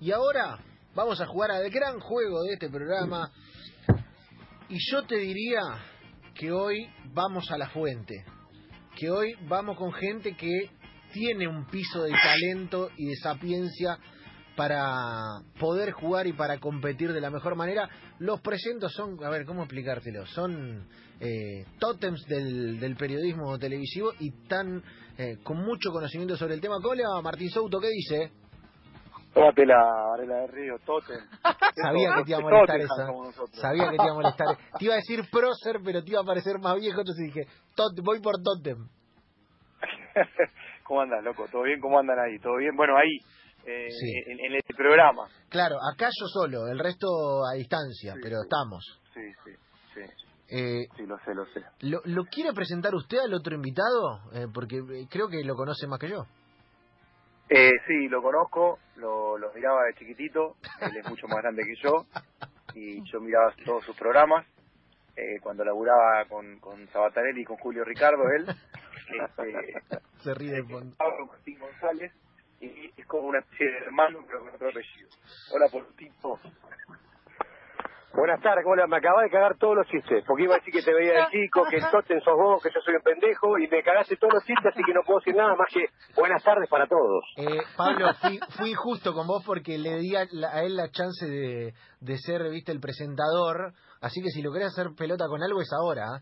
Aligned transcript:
Y 0.00 0.12
ahora 0.12 0.58
vamos 0.94 1.20
a 1.20 1.26
jugar 1.26 1.50
al 1.50 1.68
gran 1.68 2.00
juego 2.00 2.42
de 2.44 2.54
este 2.54 2.70
programa. 2.70 3.30
Y 4.70 4.78
yo 4.90 5.02
te 5.02 5.16
diría 5.16 5.60
que 6.34 6.50
hoy 6.50 6.88
vamos 7.12 7.50
a 7.50 7.58
la 7.58 7.68
fuente. 7.68 8.24
Que 8.96 9.10
hoy 9.10 9.34
vamos 9.46 9.76
con 9.76 9.92
gente 9.92 10.34
que 10.34 10.70
tiene 11.12 11.46
un 11.46 11.66
piso 11.66 12.02
de 12.02 12.12
talento 12.12 12.88
y 12.96 13.08
de 13.08 13.16
sapiencia 13.16 13.98
para 14.56 15.42
poder 15.58 15.92
jugar 15.92 16.26
y 16.26 16.32
para 16.32 16.58
competir 16.58 17.12
de 17.12 17.20
la 17.20 17.28
mejor 17.28 17.54
manera. 17.54 17.86
Los 18.20 18.40
presentos 18.40 18.92
son, 18.94 19.22
a 19.22 19.28
ver, 19.28 19.44
¿cómo 19.44 19.64
explicártelo? 19.64 20.24
Son 20.28 20.88
eh, 21.20 21.66
tótems 21.78 22.24
del, 22.24 22.80
del 22.80 22.96
periodismo 22.96 23.58
televisivo 23.58 24.14
y 24.18 24.30
tan 24.48 24.82
eh, 25.18 25.36
con 25.42 25.58
mucho 25.58 25.90
conocimiento 25.90 26.38
sobre 26.38 26.54
el 26.54 26.60
tema. 26.62 26.76
¿Cómo 26.82 26.94
le 26.94 27.04
va 27.04 27.20
Martín 27.20 27.50
Souto? 27.50 27.78
¿Qué 27.80 27.88
dice? 27.88 28.32
Tómate 29.32 29.64
la 29.64 29.76
Varela 30.10 30.36
de 30.36 30.46
Río, 30.48 30.78
Totem. 30.84 31.20
Sabía 31.82 32.14
que 32.16 32.24
te 32.24 32.30
iba 32.30 32.38
a 32.38 32.42
molestar 32.42 32.80
esa. 32.80 33.06
Sabía 33.60 33.90
que 33.90 33.96
te 33.96 34.02
iba 34.02 34.12
a 34.12 34.14
molestar. 34.14 34.46
Te 34.78 34.84
iba 34.84 34.94
a 34.94 34.96
decir 34.96 35.20
prócer, 35.30 35.80
pero 35.84 36.02
te 36.02 36.10
iba 36.10 36.20
a 36.20 36.24
parecer 36.24 36.58
más 36.58 36.76
viejo, 36.76 37.00
entonces 37.00 37.26
dije, 37.26 37.46
tot, 37.76 37.92
voy 38.02 38.20
por 38.20 38.36
Totem. 38.42 38.88
¿Cómo 40.84 41.02
andas, 41.02 41.22
loco? 41.22 41.46
¿Todo 41.50 41.62
bien? 41.62 41.80
¿Cómo 41.80 41.98
andan 41.98 42.18
ahí? 42.18 42.38
¿Todo 42.40 42.56
bien? 42.56 42.74
Bueno, 42.76 42.96
ahí, 42.96 43.18
eh, 43.64 43.88
en, 44.26 44.40
en, 44.40 44.54
el 44.54 44.76
programa. 44.76 45.28
Claro, 45.48 45.76
acá 45.92 46.08
yo 46.18 46.26
solo, 46.26 46.66
el 46.66 46.78
resto 46.78 47.06
a 47.46 47.54
distancia, 47.56 48.14
Sí, 48.14 48.20
pero 48.22 48.36
sí. 48.38 48.42
estamos. 48.42 49.00
Sí, 49.14 49.20
sí, 49.44 49.50
sí. 49.94 50.00
Eh, 50.52 50.88
Sí, 50.96 51.06
lo 51.06 51.16
sé, 51.18 51.34
lo 51.34 51.44
sé. 51.46 51.60
¿lo, 51.82 52.00
¿Lo 52.06 52.24
quiere 52.24 52.52
presentar 52.52 52.92
usted 52.94 53.18
al 53.18 53.34
otro 53.34 53.54
invitado? 53.54 54.20
Eh, 54.34 54.46
porque 54.52 54.78
eh, 54.78 55.06
creo 55.08 55.28
que 55.28 55.44
lo 55.44 55.54
conoce 55.54 55.86
más 55.86 56.00
que 56.00 56.08
yo. 56.08 56.24
Eh, 57.52 57.72
sí, 57.84 58.08
lo 58.08 58.22
conozco, 58.22 58.78
lo, 58.94 59.36
lo 59.36 59.52
miraba 59.52 59.82
de 59.86 59.94
chiquitito, 59.94 60.54
él 60.80 60.96
es 60.96 61.08
mucho 61.08 61.26
más 61.26 61.38
grande 61.38 61.64
que 61.64 61.74
yo, 61.82 62.06
y 62.74 63.02
yo 63.10 63.20
miraba 63.20 63.52
todos 63.64 63.84
sus 63.84 63.96
programas, 63.96 64.46
eh, 65.16 65.40
cuando 65.42 65.64
laburaba 65.64 66.24
con, 66.28 66.60
con 66.60 66.86
Sabatarelli 66.90 67.42
y 67.42 67.44
con 67.44 67.56
Julio 67.56 67.82
Ricardo, 67.82 68.22
él, 68.30 68.46
este, 68.48 69.98
Se 70.22 70.32
ríe 70.34 70.62
fondo. 70.62 70.94
Pablo 70.96 71.26
Martín 71.26 71.58
González, 71.58 72.12
y 72.60 72.92
es 72.96 73.06
como 73.06 73.26
una 73.26 73.40
especie 73.40 73.66
de 73.66 73.78
hermano, 73.78 74.20
pero 74.28 74.40
con 74.40 74.50
otro 74.50 74.68
apellido. 74.68 75.08
Hola, 75.52 75.66
por 75.72 75.92
tipo. 75.94 76.38
Buenas 78.20 78.42
tardes, 78.42 78.64
¿cómo 78.64 78.76
le 78.76 78.82
va? 78.82 78.88
Me 78.88 78.98
acabas 78.98 79.24
de 79.24 79.30
cagar 79.30 79.56
todos 79.56 79.76
los 79.76 79.86
chistes, 79.86 80.22
porque 80.26 80.42
iba 80.42 80.54
a 80.54 80.58
decir 80.58 80.74
que 80.74 80.82
te 80.82 80.92
veía 80.92 81.24
de 81.24 81.26
chico, 81.30 81.64
que 81.70 81.76
el 81.76 81.90
Totten 81.90 82.20
sos 82.20 82.36
vos, 82.36 82.62
que 82.62 82.68
yo 82.68 82.78
soy 82.82 82.96
un 82.96 83.00
pendejo, 83.00 83.56
y 83.56 83.66
me 83.66 83.82
cagaste 83.82 84.18
todos 84.18 84.34
los 84.34 84.44
chistes, 84.44 84.66
así 84.66 84.82
que 84.84 84.92
no 84.92 85.00
puedo 85.06 85.20
decir 85.20 85.34
nada 85.34 85.56
más 85.56 85.66
que 85.72 85.86
buenas 86.14 86.44
tardes 86.44 86.68
para 86.68 86.86
todos. 86.86 87.24
Eh, 87.38 87.62
Pablo, 87.78 88.12
fui, 88.20 88.38
fui 88.58 88.72
injusto 88.72 89.14
con 89.14 89.26
vos 89.26 89.42
porque 89.46 89.78
le 89.78 89.96
di 90.00 90.14
a, 90.16 90.24
él 90.60 90.76
la 90.76 90.90
chance 90.90 91.26
de, 91.26 91.72
de 92.00 92.18
ser, 92.18 92.42
viste, 92.50 92.72
el 92.72 92.80
presentador. 92.80 93.72
Así 94.02 94.20
que 94.20 94.28
si 94.28 94.42
lo 94.42 94.52
querés 94.52 94.68
hacer 94.68 94.88
pelota 94.94 95.24
con 95.26 95.42
algo 95.42 95.62
es 95.62 95.72
ahora. 95.72 96.04
¿ah? 96.04 96.20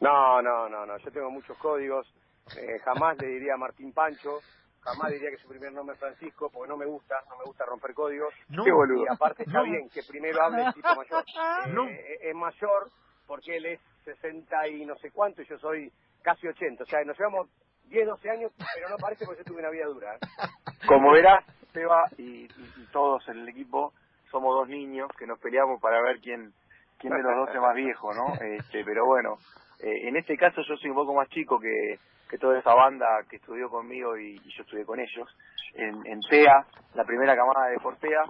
No, 0.00 0.42
no, 0.42 0.68
no, 0.68 0.84
no, 0.84 0.98
yo 0.98 1.12
tengo 1.12 1.30
muchos 1.30 1.56
códigos, 1.58 2.12
eh, 2.58 2.80
jamás 2.84 3.16
le 3.18 3.28
diría 3.28 3.54
a 3.54 3.56
Martín 3.56 3.92
Pancho, 3.92 4.40
jamás 4.86 5.10
diría 5.12 5.30
que 5.30 5.38
su 5.38 5.48
primer 5.48 5.72
nombre 5.72 5.94
es 5.94 6.00
Francisco, 6.00 6.48
porque 6.50 6.68
no 6.68 6.76
me 6.76 6.86
gusta, 6.86 7.16
no 7.28 7.36
me 7.38 7.44
gusta 7.44 7.64
romper 7.66 7.92
códigos. 7.94 8.32
No. 8.48 8.64
Qué 8.64 8.72
boludo. 8.72 9.04
Y 9.04 9.08
aparte 9.12 9.42
está 9.42 9.58
No. 9.58 9.64
bien 9.64 9.88
que 9.90 10.02
primero 10.08 10.42
hable 10.42 10.62
el 10.64 10.72
tipo 10.74 10.88
mayor. 10.94 11.24
Eh, 11.66 11.72
No. 11.72 11.86
Es 11.88 12.34
mayor 12.34 12.90
porque 13.26 13.56
él 13.56 13.66
es 13.66 13.80
60 14.04 14.68
y 14.68 14.86
no 14.86 14.96
sé 14.98 15.10
cuánto 15.10 15.42
y 15.42 15.46
yo 15.46 15.58
soy 15.58 15.92
casi 16.22 16.46
80. 16.48 16.84
O 16.84 16.86
sea, 16.86 17.02
nos 17.04 17.18
llevamos 17.18 17.48
10, 17.84 18.06
12 18.06 18.30
años, 18.30 18.52
pero 18.74 18.88
no 18.88 18.96
parece 18.96 19.24
porque 19.26 19.40
yo 19.42 19.44
tuve 19.44 19.60
una 19.60 19.70
vida 19.70 19.86
dura. 19.86 20.14
¿eh? 20.14 20.18
Como 20.86 21.12
verás, 21.12 21.44
Seba 21.72 22.04
y, 22.16 22.44
y- 22.44 22.72
y 22.76 22.86
todos 22.92 23.26
en 23.28 23.38
el 23.40 23.48
equipo 23.48 23.92
somos 24.30 24.54
dos 24.54 24.68
niños 24.68 25.10
que 25.18 25.26
nos 25.26 25.38
peleamos 25.40 25.80
para 25.80 26.00
ver 26.02 26.20
quién 26.20 26.52
quién 26.98 27.12
de 27.12 27.22
los 27.22 27.36
dos 27.36 27.54
es 27.54 27.60
más 27.60 27.74
viejo, 27.74 28.12
¿no? 28.14 28.34
Este, 28.40 28.84
pero 28.84 29.06
bueno, 29.06 29.38
eh, 29.80 30.08
en 30.08 30.16
este 30.16 30.36
caso 30.36 30.62
yo 30.62 30.76
soy 30.76 30.90
un 30.90 30.96
poco 30.96 31.14
más 31.14 31.28
chico 31.28 31.58
que, 31.58 31.98
que 32.28 32.38
toda 32.38 32.58
esa 32.58 32.74
banda 32.74 33.06
que 33.28 33.36
estudió 33.36 33.68
conmigo 33.68 34.16
y, 34.16 34.40
y 34.44 34.50
yo 34.56 34.62
estudié 34.62 34.84
con 34.84 35.00
ellos. 35.00 35.28
En, 35.74 36.06
en 36.06 36.20
TEA, 36.20 36.64
la 36.94 37.04
primera 37.04 37.36
camada 37.36 37.68
de 37.68 37.78
Fortea, 37.78 38.22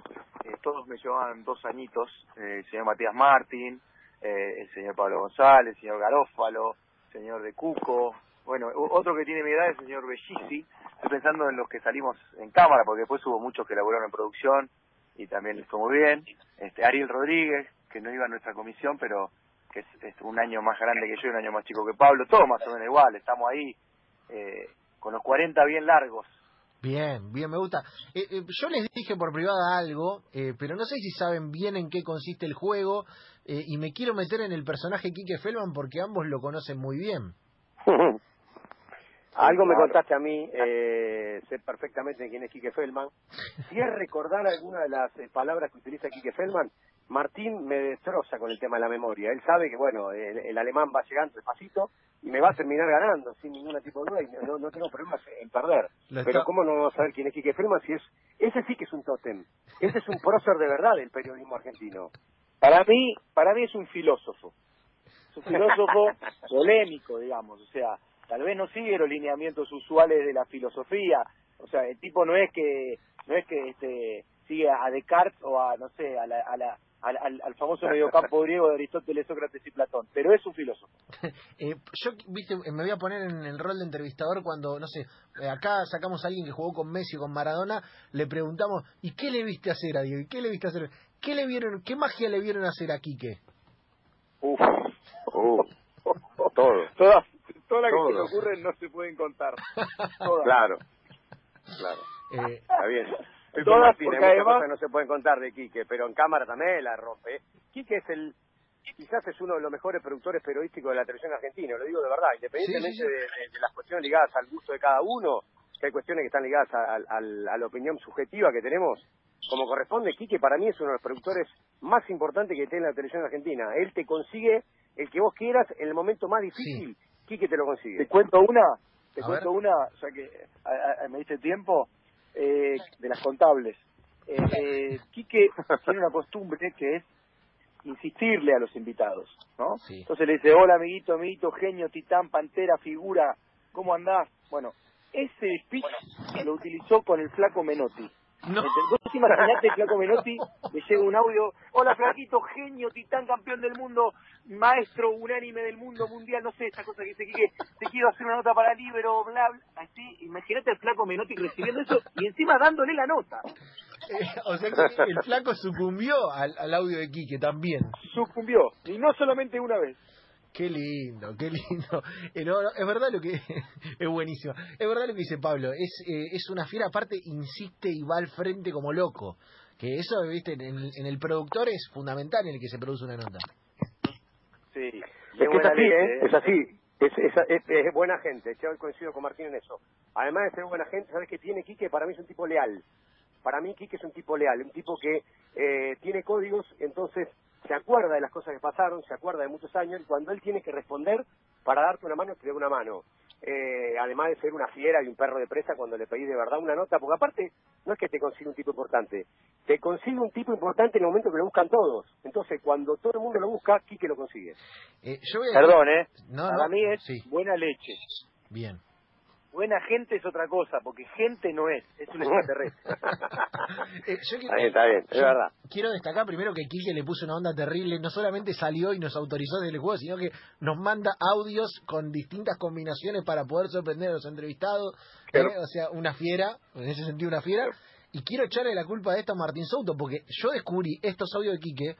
eh, 0.43 0.55
todos 0.61 0.85
me 0.87 0.97
llevaban 0.97 1.43
dos 1.43 1.63
añitos, 1.65 2.09
eh, 2.35 2.57
el 2.59 2.69
señor 2.69 2.85
Matías 2.85 3.13
Martín, 3.13 3.79
eh, 4.21 4.61
el 4.61 4.69
señor 4.73 4.95
Pablo 4.95 5.21
González, 5.21 5.75
el 5.75 5.81
señor 5.81 5.99
Garófalo, 5.99 6.75
el 7.07 7.13
señor 7.13 7.41
de 7.41 7.53
Cuco, 7.53 8.15
bueno, 8.45 8.69
otro 8.73 9.13
que 9.13 9.25
tiene 9.25 9.43
mi 9.43 9.51
edad 9.51 9.69
es 9.69 9.77
el 9.77 9.85
señor 9.85 10.07
Bellisi, 10.07 10.65
estoy 10.95 11.09
pensando 11.09 11.49
en 11.49 11.57
los 11.57 11.67
que 11.67 11.81
salimos 11.81 12.17
en 12.37 12.49
cámara, 12.51 12.83
porque 12.85 13.01
después 13.01 13.25
hubo 13.25 13.39
muchos 13.39 13.67
que 13.67 13.75
laburaron 13.75 14.05
en 14.05 14.11
producción 14.11 14.69
y 15.15 15.27
también 15.27 15.57
les 15.57 15.67
fue 15.67 15.79
muy 15.79 15.97
bien. 15.97 16.23
Este, 16.57 16.85
Ariel 16.85 17.09
Rodríguez, 17.09 17.67
que 17.97 18.01
no 18.01 18.13
iba 18.13 18.25
a 18.25 18.27
nuestra 18.27 18.53
comisión, 18.53 18.97
pero 18.99 19.31
que 19.71 19.79
es, 19.79 19.87
es 20.03 20.21
un 20.21 20.37
año 20.39 20.61
más 20.61 20.79
grande 20.79 21.07
que 21.07 21.15
yo 21.15 21.27
y 21.27 21.31
un 21.31 21.37
año 21.37 21.51
más 21.51 21.65
chico 21.65 21.83
que 21.83 21.97
Pablo, 21.97 22.25
todos 22.29 22.47
más 22.47 22.61
o 22.67 22.73
menos 22.73 22.85
igual, 22.85 23.15
estamos 23.15 23.49
ahí 23.51 23.75
eh, 24.29 24.69
con 24.99 25.13
los 25.13 25.23
40 25.23 25.65
bien 25.65 25.85
largos. 25.85 26.27
Bien, 26.79 27.33
bien, 27.33 27.49
me 27.49 27.57
gusta. 27.57 27.79
Eh, 28.13 28.27
eh, 28.29 28.43
yo 28.47 28.69
les 28.69 28.87
dije 28.93 29.15
por 29.15 29.33
privada 29.33 29.79
algo, 29.79 30.21
eh, 30.31 30.53
pero 30.59 30.75
no 30.75 30.85
sé 30.85 30.95
si 30.97 31.09
saben 31.09 31.49
bien 31.49 31.75
en 31.75 31.89
qué 31.89 32.03
consiste 32.03 32.45
el 32.45 32.53
juego 32.53 33.05
eh, 33.45 33.63
y 33.65 33.77
me 33.77 33.91
quiero 33.93 34.13
meter 34.13 34.41
en 34.41 34.51
el 34.51 34.63
personaje 34.63 35.11
Quique 35.11 35.39
Feldman 35.39 35.73
porque 35.73 35.99
ambos 36.01 36.27
lo 36.27 36.39
conocen 36.39 36.77
muy 36.77 36.99
bien. 36.99 37.33
Algo 39.37 39.67
me 39.67 39.75
contaste 39.75 40.15
a 40.15 40.19
mí, 40.19 40.49
eh, 40.51 41.39
sé 41.47 41.59
perfectamente 41.59 42.27
quién 42.27 42.41
es 42.41 42.51
Quique 42.51 42.71
Feldman. 42.71 43.07
Si 43.69 43.79
es 43.79 43.85
recordar 43.95 44.47
alguna 44.47 44.81
de 44.81 44.89
las 44.89 45.15
eh, 45.19 45.29
palabras 45.31 45.71
que 45.71 45.77
utiliza 45.77 46.09
Quique 46.09 46.31
Feldman, 46.31 46.71
Martín 47.09 47.65
me 47.65 47.75
destroza 47.77 48.37
con 48.37 48.51
el 48.51 48.59
tema 48.59 48.77
de 48.77 48.81
la 48.81 48.89
memoria. 48.89 49.31
Él 49.31 49.41
sabe 49.45 49.69
que, 49.69 49.77
bueno, 49.77 50.11
el, 50.11 50.37
el 50.39 50.57
alemán 50.57 50.89
va 50.95 51.03
llegando 51.03 51.35
despacito 51.35 51.89
y 52.21 52.29
me 52.29 52.41
va 52.41 52.49
a 52.49 52.53
terminar 52.53 52.87
ganando 52.89 53.33
sin 53.35 53.51
ningún 53.53 53.79
tipo 53.81 54.03
de 54.03 54.11
duda 54.11 54.21
y 54.23 54.45
no, 54.45 54.57
no 54.57 54.71
tengo 54.71 54.89
problemas 54.89 55.21
en 55.41 55.49
perder. 55.49 55.87
Pero 56.09 56.21
está- 56.29 56.43
¿cómo 56.43 56.63
no 56.63 56.73
vamos 56.75 56.93
a 56.93 56.97
saber 56.97 57.13
quién 57.13 57.27
es 57.27 57.33
Quique 57.33 57.53
Feldman 57.53 57.81
si 57.81 57.93
es... 57.93 58.01
Ese 58.39 58.63
sí 58.63 58.75
que 58.75 58.83
es 58.85 58.93
un 58.93 59.03
tótem. 59.03 59.43
Ese 59.79 59.97
es 59.99 60.07
un 60.09 60.19
prócer 60.19 60.57
de 60.57 60.67
verdad 60.67 60.95
del 60.95 61.09
periodismo 61.11 61.55
argentino. 61.55 62.09
Para 62.59 62.83
mí, 62.83 63.13
para 63.33 63.53
mí 63.53 63.63
es 63.63 63.75
un 63.75 63.87
filósofo. 63.87 64.53
Es 65.31 65.37
un 65.37 65.43
filósofo 65.43 66.07
polémico, 66.49 67.19
digamos. 67.19 67.61
O 67.61 67.65
sea, 67.67 67.97
tal 68.27 68.41
vez 68.43 68.57
no 68.57 68.67
sigue 68.69 68.97
los 68.97 69.07
lineamientos 69.09 69.71
usuales 69.71 70.25
de 70.25 70.33
la 70.33 70.45
filosofía. 70.45 71.21
O 71.59 71.67
sea, 71.67 71.87
el 71.87 71.99
tipo 71.99 72.25
no 72.25 72.35
es 72.35 72.51
que 72.51 72.95
no 73.27 73.35
es 73.35 73.45
que 73.45 73.69
este 73.69 74.25
sigue 74.47 74.69
a 74.69 74.89
Descartes 74.89 75.39
o 75.43 75.59
a 75.59 75.75
no 75.77 75.89
sé 75.89 76.17
a 76.17 76.25
la, 76.27 76.39
a 76.41 76.57
la 76.57 76.77
al, 77.01 77.17
al- 77.17 77.41
al 77.43 77.55
famoso 77.55 77.85
mediocampo 77.89 78.41
griego 78.41 78.67
de 78.69 78.75
Aristóteles, 78.75 79.25
Sócrates 79.27 79.65
y 79.65 79.71
Platón, 79.71 80.07
pero 80.13 80.33
es 80.33 80.45
un 80.45 80.53
filósofo. 80.53 80.91
Eh, 81.59 81.75
yo, 82.03 82.11
viste, 82.27 82.55
me 82.71 82.83
voy 82.83 82.91
a 82.91 82.97
poner 82.97 83.21
en 83.23 83.43
el 83.45 83.57
rol 83.57 83.77
de 83.79 83.85
entrevistador 83.85 84.43
cuando, 84.43 84.79
no 84.79 84.85
sé, 84.87 85.01
eh, 85.41 85.49
acá 85.49 85.85
sacamos 85.85 86.23
a 86.23 86.27
alguien 86.27 86.45
que 86.45 86.51
jugó 86.51 86.71
con 86.73 86.91
Messi 86.91 87.17
o 87.17 87.21
con 87.21 87.33
Maradona, 87.33 87.81
le 88.11 88.27
preguntamos, 88.27 88.83
¿y 89.01 89.11
qué 89.15 89.31
le 89.31 89.43
viste 89.43 89.71
hacer 89.71 89.97
a 89.97 90.01
Diego? 90.01 90.21
¿Y 90.21 90.27
qué 90.27 90.41
le 90.41 90.49
viste 90.51 90.67
hacer? 90.67 90.89
¿Qué 91.19 91.33
le 91.33 91.47
vieron, 91.47 91.81
qué 91.83 91.95
magia 91.95 92.29
le 92.29 92.39
vieron 92.39 92.63
hacer 92.65 92.91
a 92.91 92.99
Quique? 92.99 93.39
Uf, 94.41 94.59
Uh, 95.33 95.63
todo. 96.55 96.71
todas 96.97 97.25
todas 97.67 97.83
las 97.83 97.91
que 97.91 98.07
se 98.07 98.13
me 98.13 98.21
ocurren 98.21 98.63
no 98.63 98.71
se 98.79 98.89
pueden 98.89 99.15
contar. 99.15 99.53
Todas. 100.19 100.43
Claro, 100.45 100.77
claro. 101.77 102.01
Eh, 102.49 102.55
Está 102.61 102.85
bien. 102.87 103.07
Estoy 103.59 103.73
Todas, 103.73 103.97
con 103.97 104.05
porque 104.05 104.25
además- 104.25 104.55
cosas 104.55 104.69
no 104.69 104.77
se 104.77 104.89
pueden 104.89 105.07
contar 105.07 105.39
de 105.39 105.51
Quique, 105.51 105.85
pero 105.85 106.05
en 106.07 106.13
cámara 106.13 106.45
también 106.45 106.83
la 106.83 106.95
rompe. 106.95 107.41
Quique 107.71 107.97
es 107.97 108.09
el, 108.09 108.33
quizás 108.95 109.27
es 109.27 109.39
uno 109.41 109.55
de 109.55 109.61
los 109.61 109.71
mejores 109.71 110.01
productores 110.01 110.41
periodísticos 110.43 110.91
de 110.91 110.95
la 110.95 111.05
televisión 111.05 111.33
argentina, 111.33 111.77
lo 111.77 111.85
digo 111.85 112.01
de 112.01 112.09
verdad, 112.09 112.27
independientemente 112.35 112.91
Sí, 112.91 112.97
sí, 112.97 113.03
sí. 113.03 113.07
De, 113.07 113.19
de- 113.45 113.49
de 113.53 113.59
las 113.59 113.73
cuestiones 113.73 114.03
ligadas 114.03 114.35
al 114.35 114.45
gusto 114.47 114.73
de 114.73 114.79
cada 114.79 115.01
uno, 115.01 115.41
que 115.79 115.85
hay 115.87 115.91
cuestiones 115.91 116.23
que 116.23 116.27
están 116.27 116.43
ligadas 116.43 116.73
a, 116.73 116.95
a- 116.95 117.17
al- 117.17 117.47
a 117.47 117.57
la 117.57 117.65
opinión 117.65 117.97
subjetiva 117.99 118.51
que 118.51 118.61
tenemos, 118.61 118.99
como 119.49 119.65
corresponde, 119.65 120.13
Quique 120.15 120.39
para 120.39 120.57
mí 120.57 120.67
es 120.67 120.79
uno 120.79 120.89
de 120.89 120.93
los 120.93 121.01
productores 121.01 121.47
más 121.81 122.07
importantes 122.09 122.57
que 122.57 122.67
tiene 122.67 122.87
la 122.87 122.93
televisión 122.93 123.23
argentina. 123.23 123.73
Él 123.75 123.93
te 123.93 124.05
consigue 124.05 124.63
el 124.95 125.09
que 125.11 125.19
vos 125.21 125.33
quieras 125.35 125.67
en 125.77 125.87
el 125.87 125.93
momento 125.93 126.27
más 126.27 126.41
difícil, 126.41 126.95
Quique 127.27 127.47
te 127.47 127.57
lo 127.57 127.65
consigue. 127.65 127.97
Te 127.99 128.07
cuento 128.07 128.39
una, 128.39 128.63
te 129.13 129.21
A 129.21 129.25
cuento 129.25 129.49
ver. 129.53 129.57
una, 129.59 129.89
ya 130.01 130.07
que 130.11 130.29
me 131.09 131.19
diste 131.19 131.37
tiempo, 131.37 131.87
eh, 132.37 132.77
de 132.99 133.09
las 133.09 133.21
contables. 133.21 133.75
Eh, 134.27 134.37
eh, 134.57 134.99
Quique 135.11 135.49
tiene 135.85 135.99
una 135.99 136.11
costumbre 136.11 136.73
que 136.77 136.97
es 136.97 137.03
insistirle 137.83 138.53
a 138.53 138.59
los 138.59 138.75
invitados, 138.75 139.29
¿no? 139.57 139.77
Sí. 139.79 139.99
Entonces 140.01 140.27
le 140.27 140.33
dice, 140.33 140.53
hola 140.53 140.75
amiguito, 140.75 141.13
amiguito, 141.13 141.51
genio, 141.51 141.89
titán, 141.89 142.29
pantera, 142.29 142.77
figura, 142.77 143.35
¿cómo 143.71 143.93
andás? 143.93 144.27
Bueno, 144.49 144.73
ese 145.13 145.59
speech 145.65 145.85
lo 146.43 146.53
utilizó 146.53 147.01
con 147.01 147.19
el 147.19 147.29
flaco 147.29 147.63
Menotti. 147.63 148.09
No. 148.47 148.61
Vos 148.61 149.15
imaginate, 149.15 149.71
Flaco 149.75 149.97
Menotti, 149.97 150.37
le 150.73 150.81
llega 150.87 151.01
un 151.01 151.15
audio, 151.15 151.53
hola 151.73 151.95
Flaquito, 151.95 152.39
genio, 152.41 152.89
titán, 152.91 153.25
campeón 153.25 153.61
del 153.61 153.73
mundo, 153.73 154.13
maestro 154.45 155.11
unánime 155.11 155.61
del 155.61 155.77
mundo 155.77 156.07
mundial, 156.07 156.43
no 156.43 156.51
sé, 156.51 156.67
esta 156.67 156.83
cosa 156.83 157.03
que 157.03 157.09
dice 157.09 157.25
Quique, 157.25 157.51
te 157.79 157.85
quiero 157.87 158.09
hacer 158.09 158.25
una 158.25 158.37
nota 158.37 158.53
para 158.53 158.73
Libero, 158.73 159.23
bla, 159.25 159.49
bla, 159.49 159.81
así, 159.81 160.17
imagínate 160.21 160.71
al 160.71 160.77
Flaco 160.77 161.05
Menotti 161.05 161.35
recibiendo 161.35 161.81
eso 161.81 161.99
y 162.15 162.27
encima 162.27 162.57
dándole 162.59 162.93
la 162.93 163.07
nota. 163.07 163.41
Eh, 164.09 164.25
o 164.45 164.57
sea 164.57 164.69
que 164.71 165.11
el 165.11 165.23
flaco 165.23 165.53
sucumbió 165.55 166.31
al, 166.31 166.55
al 166.57 166.73
audio 166.73 166.99
de 166.99 167.09
Quique 167.09 167.39
también. 167.39 167.81
Sucumbió, 168.13 168.71
y 168.85 168.97
no 168.97 169.11
solamente 169.13 169.59
una 169.59 169.77
vez. 169.79 169.97
Qué 170.57 170.69
lindo, 170.69 171.35
qué 171.37 171.51
lindo. 171.51 172.01
Eh, 172.33 172.43
no, 172.43 172.61
no, 172.63 172.69
es 172.75 172.85
verdad 172.87 173.09
lo 173.11 173.21
que 173.21 173.33
es 173.99 174.07
buenísimo. 174.09 174.53
Es 174.79 174.87
verdad 174.87 175.07
lo 175.07 175.13
que 175.13 175.19
dice 175.19 175.37
Pablo. 175.37 175.71
Es 175.71 176.03
eh, 176.07 176.29
es 176.31 176.49
una 176.49 176.65
fiera 176.65 176.87
aparte 176.87 177.15
insiste 177.23 177.89
y 177.89 178.01
va 178.01 178.17
al 178.17 178.27
frente 178.27 178.71
como 178.71 178.91
loco. 178.91 179.37
Que 179.77 179.93
eso, 179.99 180.15
viste, 180.27 180.53
en, 180.53 180.61
el- 180.61 180.91
en 180.97 181.05
el 181.05 181.19
productor 181.19 181.69
es 181.69 181.87
fundamental 181.93 182.47
en 182.47 182.55
el 182.55 182.59
que 182.59 182.67
se 182.67 182.79
produce 182.79 183.05
una 183.05 183.17
nota. 183.17 183.37
Sí. 184.73 184.87
Es 185.39 185.49
que 185.49 185.57
es 185.57 185.65
así, 185.65 185.81
¿eh? 185.81 186.25
Es 186.25 186.33
así. 186.33 186.79
Es, 186.99 187.11
es, 187.17 187.33
es- 187.49 187.69
es 187.69 187.93
buena 187.93 188.17
gente. 188.19 188.55
Yo 188.61 188.69
coincido 188.79 189.13
con 189.13 189.21
Martín 189.23 189.45
en 189.47 189.55
eso. 189.55 189.79
Además 190.15 190.45
de 190.49 190.55
ser 190.55 190.65
buena 190.65 190.85
gente, 190.85 191.11
¿sabes 191.11 191.29
qué 191.29 191.37
tiene 191.37 191.63
Quique? 191.63 191.89
Para 191.91 192.07
mí 192.07 192.13
es 192.13 192.19
un 192.19 192.25
tipo 192.25 192.47
leal. 192.47 192.83
Para 193.43 193.61
mí 193.61 193.75
Quique 193.75 193.97
es 193.97 194.03
un 194.03 194.11
tipo 194.11 194.35
leal, 194.35 194.61
un 194.63 194.71
tipo 194.71 194.95
que 194.99 195.21
eh, 195.55 195.95
tiene 196.01 196.23
códigos, 196.23 196.65
entonces 196.79 197.27
se 197.67 197.73
acuerda 197.73 198.15
de 198.15 198.21
las 198.21 198.31
cosas 198.31 198.53
que 198.53 198.59
pasaron, 198.59 199.01
se 199.03 199.13
acuerda 199.13 199.43
de 199.43 199.49
muchos 199.49 199.75
años, 199.75 200.01
y 200.01 200.05
cuando 200.05 200.31
él 200.31 200.41
tiene 200.41 200.61
que 200.61 200.71
responder 200.71 201.25
para 201.63 201.81
darte 201.81 202.05
una 202.05 202.15
mano, 202.15 202.35
te 202.35 202.47
da 202.47 202.53
una 202.53 202.69
mano. 202.69 203.01
Eh, 203.39 203.95
además 204.01 204.29
de 204.29 204.35
ser 204.37 204.51
una 204.53 204.67
fiera 204.69 205.03
y 205.03 205.07
un 205.07 205.15
perro 205.15 205.37
de 205.37 205.45
presa 205.45 205.75
cuando 205.75 205.95
le 205.95 206.07
pedís 206.07 206.27
de 206.27 206.35
verdad 206.35 206.57
una 206.57 206.73
nota, 206.75 206.97
porque 206.97 207.15
aparte 207.15 207.51
no 207.85 207.93
es 207.93 207.99
que 207.99 208.07
te 208.09 208.19
consiga 208.19 208.49
un 208.49 208.55
tipo 208.55 208.71
importante, 208.71 209.27
te 209.67 209.77
consigue 209.79 210.17
un 210.19 210.31
tipo 210.31 210.51
importante 210.53 210.97
en 210.97 211.03
el 211.03 211.09
momento 211.09 211.31
que 211.31 211.37
lo 211.37 211.43
buscan 211.45 211.69
todos. 211.69 212.07
Entonces, 212.23 212.59
cuando 212.63 212.97
todo 212.97 213.13
el 213.13 213.19
mundo 213.19 213.39
lo 213.39 213.49
busca, 213.49 213.79
Quique 213.85 214.07
lo 214.07 214.15
consigue. 214.15 214.53
Eh, 215.03 215.19
yo 215.21 215.39
voy 215.39 215.49
a 215.49 215.53
Perdón, 215.53 215.87
¿eh? 215.87 216.07
No, 216.29 216.47
Para 216.49 216.63
no, 216.63 216.69
mí 216.69 216.83
es 216.83 217.03
sí. 217.03 217.21
buena 217.29 217.55
leche. 217.55 217.93
Bien. 218.49 218.79
Buena 219.57 219.81
gente 219.87 220.15
es 220.17 220.23
otra 220.23 220.47
cosa, 220.47 220.77
porque 220.83 221.03
gente 221.15 221.51
no 221.51 221.67
es, 221.67 221.83
es 221.97 222.07
un 222.09 222.21
extraterrestre. 222.21 222.93
Eh, 224.05 224.19
yo 224.29 224.37
quiero- 224.37 224.55
Está 224.55 224.55
bien, 224.55 224.67
está 224.67 224.85
bien, 224.85 225.03
es 225.09 225.17
yo 225.17 225.23
verdad. 225.23 225.47
Quiero 225.67 225.89
destacar 225.91 226.27
primero 226.27 226.53
que 226.53 226.61
Quique 226.69 226.93
le 226.93 227.03
puso 227.03 227.25
una 227.25 227.37
onda 227.37 227.55
terrible, 227.55 227.99
no 227.99 228.11
solamente 228.11 228.53
salió 228.53 228.93
y 228.93 228.99
nos 228.99 229.15
autorizó 229.15 229.57
del 229.59 229.79
juego, 229.79 229.97
sino 229.97 230.15
que 230.15 230.29
nos 230.59 230.77
manda 230.77 231.15
audios 231.33 231.71
con 231.87 232.11
distintas 232.11 232.55
combinaciones 232.59 233.23
para 233.25 233.45
poder 233.45 233.69
sorprender 233.69 234.09
a 234.09 234.13
los 234.13 234.25
entrevistados, 234.27 234.93
Claro. 235.31 235.49
¿eh? 235.49 235.57
o 235.57 235.65
sea, 235.65 235.89
una 235.89 236.13
fiera, 236.13 236.55
en 236.75 236.83
ese 236.89 237.03
sentido 237.03 237.29
una 237.29 237.41
fiera, 237.41 237.65
y 238.11 238.21
quiero 238.21 238.43
echarle 238.45 238.75
la 238.75 238.85
culpa 238.85 239.13
de 239.15 239.21
esto 239.21 239.33
a 239.33 239.35
Martín 239.35 239.65
Souto, 239.65 239.95
porque 239.97 240.17
yo 240.39 240.51
descubrí 240.51 240.99
estos 241.01 241.33
audios 241.35 241.55
de 241.55 241.59
Quique 241.61 241.95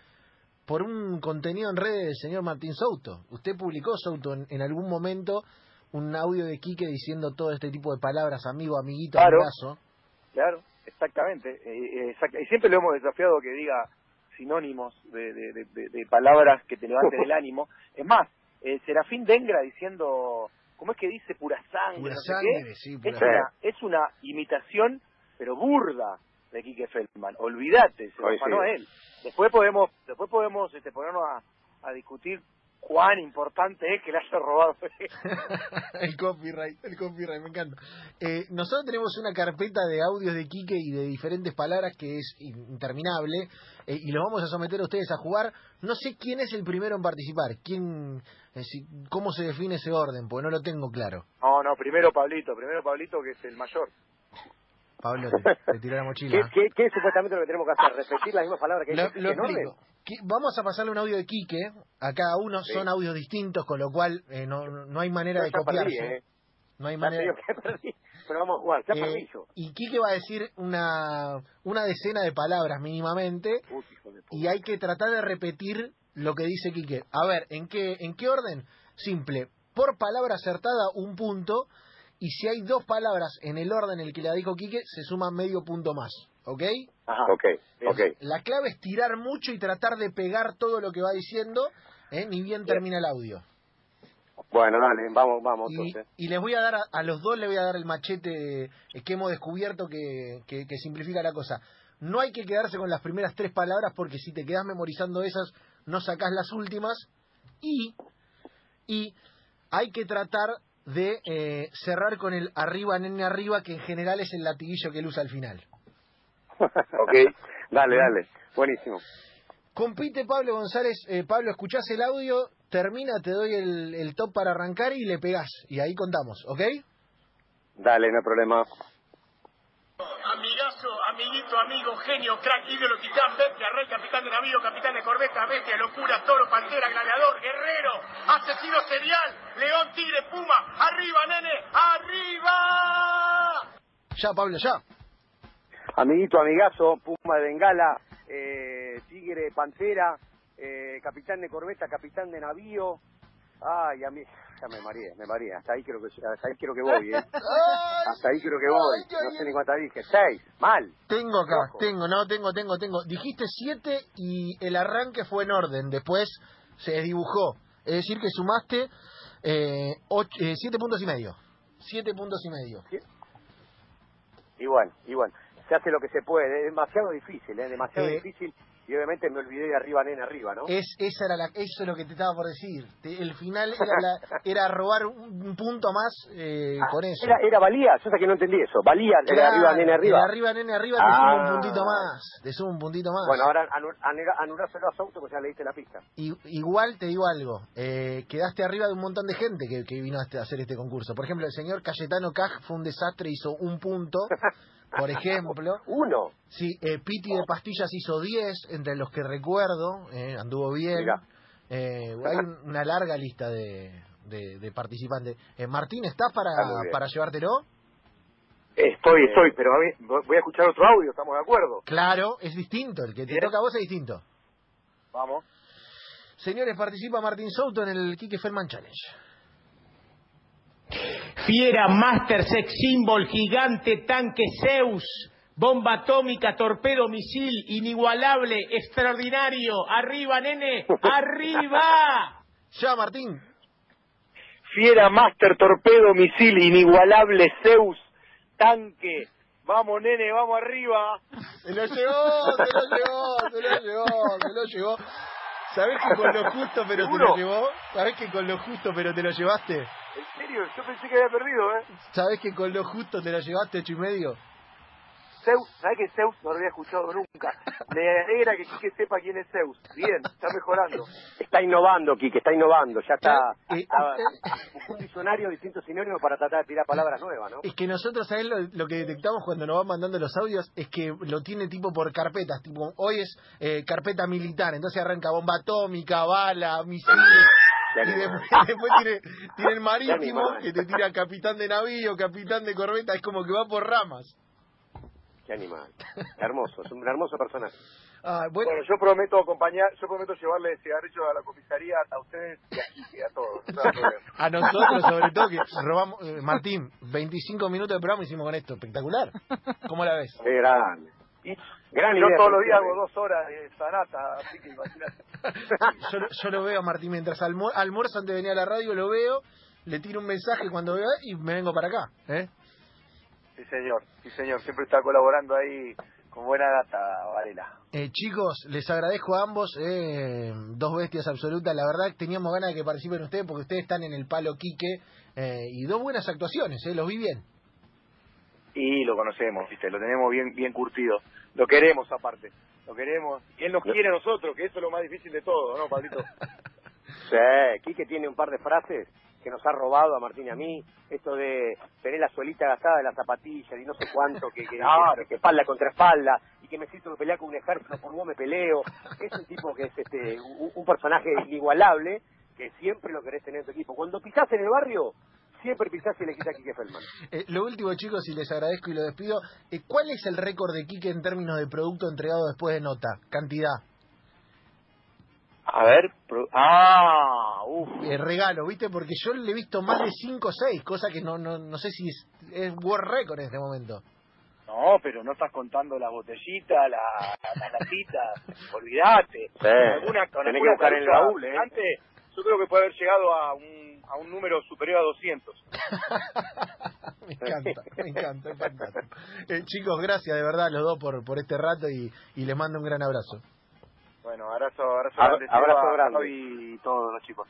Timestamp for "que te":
16.66-16.88, 181.94-182.14, 223.14-223.36, 290.62-290.86